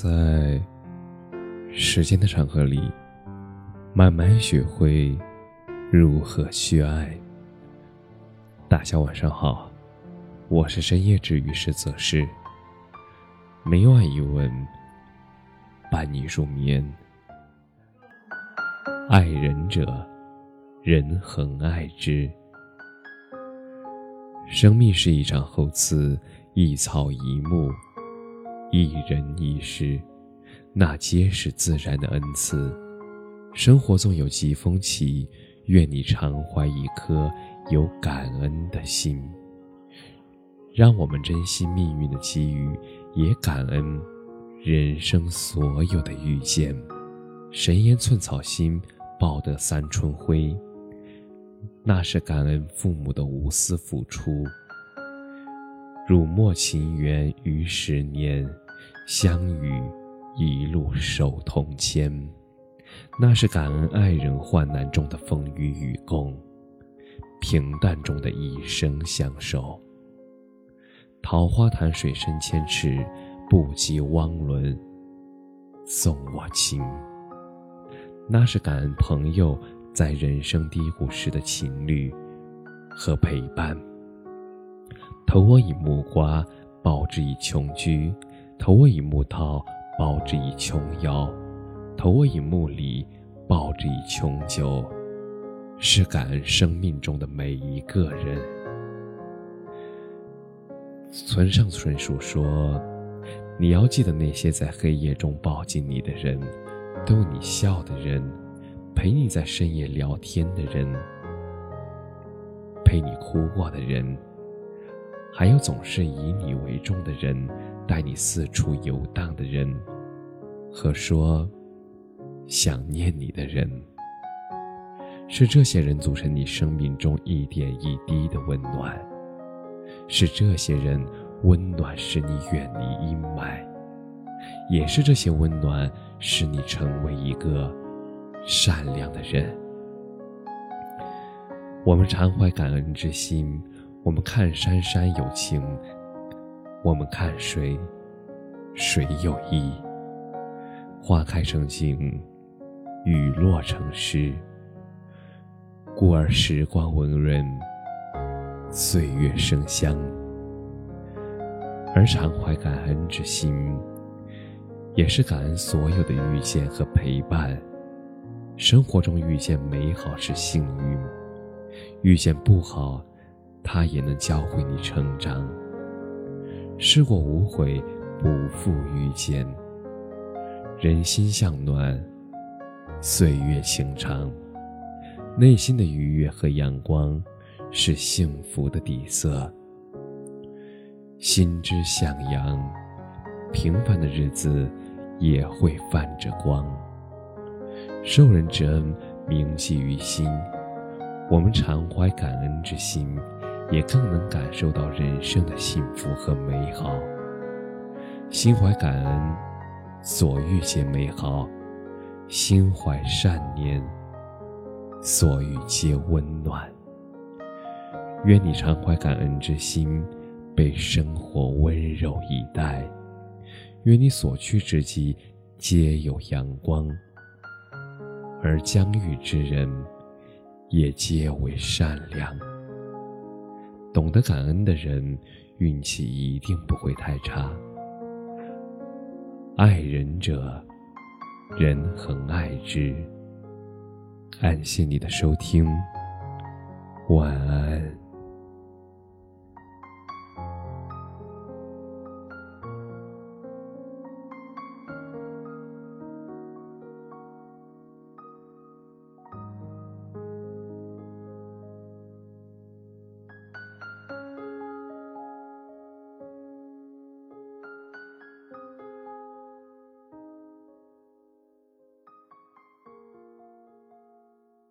[0.00, 0.62] 在
[1.72, 2.80] 时间的长河里，
[3.92, 5.18] 慢慢学会
[5.90, 7.12] 如何去爱。
[8.68, 9.68] 大家晚上好，
[10.46, 12.24] 我是深夜治愈师泽师。
[13.64, 14.48] 每晚一问，
[15.90, 16.80] 伴你入眠。
[19.10, 20.06] 爱人者，
[20.80, 22.30] 人恒爱之。
[24.46, 26.16] 生命是一场厚赐，
[26.54, 27.68] 一草一木。
[28.70, 29.98] 一人一世，
[30.74, 32.70] 那皆是自然的恩赐。
[33.54, 35.26] 生活纵有疾风起，
[35.64, 37.30] 愿你常怀一颗
[37.70, 39.22] 有感恩的心。
[40.74, 42.78] 让我们珍惜命运的机遇，
[43.14, 44.00] 也感恩
[44.62, 46.76] 人生所有的遇见。
[47.50, 48.80] 谁言寸草心，
[49.18, 50.54] 报得三春晖？
[51.82, 54.44] 那是感恩父母的无私付出。
[56.08, 58.48] 辱没情缘于十年，
[59.06, 59.78] 相遇
[60.38, 62.10] 一路手同牵，
[63.20, 66.34] 那是感恩爱人患难中的风雨与共，
[67.42, 69.78] 平淡中的一生相守。
[71.22, 73.04] 桃花潭水深千尺，
[73.50, 74.74] 不及汪伦
[75.84, 76.82] 送我情。
[78.26, 79.60] 那是感恩朋友
[79.92, 82.10] 在人生低谷时的情侣
[82.88, 83.78] 和陪伴。
[85.28, 86.42] 投我以木瓜，
[86.82, 88.10] 报之以琼琚；
[88.58, 89.62] 投我以木桃，
[89.98, 91.30] 报之以琼瑶；
[91.98, 93.06] 投我以木李，
[93.46, 94.82] 报之以琼酒。
[95.76, 98.40] 是感恩生命中的每一个人。
[101.10, 102.80] 村上春树说
[103.60, 106.40] ：“你要记得那些在黑夜中抱紧你的人，
[107.04, 108.26] 逗你笑的人，
[108.94, 110.90] 陪你在深夜聊天的人，
[112.82, 114.16] 陪你哭过的人。”
[115.32, 117.48] 还有总是以你为重的人，
[117.86, 119.72] 带你四处游荡的人，
[120.72, 121.48] 和说
[122.46, 123.70] 想念你的人，
[125.28, 129.00] 是这些人组成你生命中一点一滴的温暖，
[130.08, 131.00] 是这些人
[131.44, 133.64] 温暖使你远离阴霾，
[134.70, 135.88] 也是这些温暖
[136.18, 137.72] 使你成为一个
[138.44, 139.56] 善良的人。
[141.84, 143.62] 我们常怀感恩之心。
[144.04, 145.62] 我们看山山有情，
[146.82, 147.78] 我们看水
[148.74, 149.72] 水有意。
[151.02, 152.20] 花开成景，
[153.04, 154.32] 雨落成诗。
[155.96, 157.44] 故而时光温润，
[158.70, 159.96] 岁月生香。
[161.94, 163.76] 而常怀感恩之心，
[164.94, 167.60] 也是感恩所有的遇见和陪伴。
[168.56, 170.98] 生活中遇见美好是幸运，
[172.02, 173.04] 遇见不好。
[173.70, 175.46] 他也能教会你成长。
[176.78, 177.84] 试过无悔，
[178.18, 179.46] 不负遇见。
[180.80, 182.02] 人心向暖，
[183.02, 184.32] 岁月情长。
[185.36, 187.22] 内心的愉悦和阳光，
[187.70, 189.52] 是幸福的底色。
[191.18, 192.58] 心之向阳，
[193.52, 194.66] 平凡的日子
[195.18, 196.66] 也会泛着光。
[198.02, 198.94] 受人之恩，
[199.28, 200.26] 铭记于心。
[201.30, 203.14] 我们常怀感恩之心。
[203.70, 206.98] 也更能感受到人生的幸福和美好。
[208.30, 209.36] 心怀感恩，
[210.02, 211.48] 所遇皆美好；
[212.28, 213.82] 心怀善念，
[215.02, 216.70] 所遇皆温暖。
[218.24, 220.04] 愿你常怀感恩之心，
[220.54, 222.82] 被生活温柔以待；
[223.84, 225.16] 愿你所去之际，
[225.56, 226.88] 皆有阳光，
[228.42, 229.70] 而将遇之人，
[230.68, 232.47] 也皆为善良。
[233.98, 235.18] 懂得感恩的人，
[235.56, 237.50] 运气一定不会太差。
[239.56, 240.64] 爱人者，
[241.58, 242.94] 人恒爱之。
[244.40, 245.66] 感谢你的收听，
[247.08, 247.82] 晚安。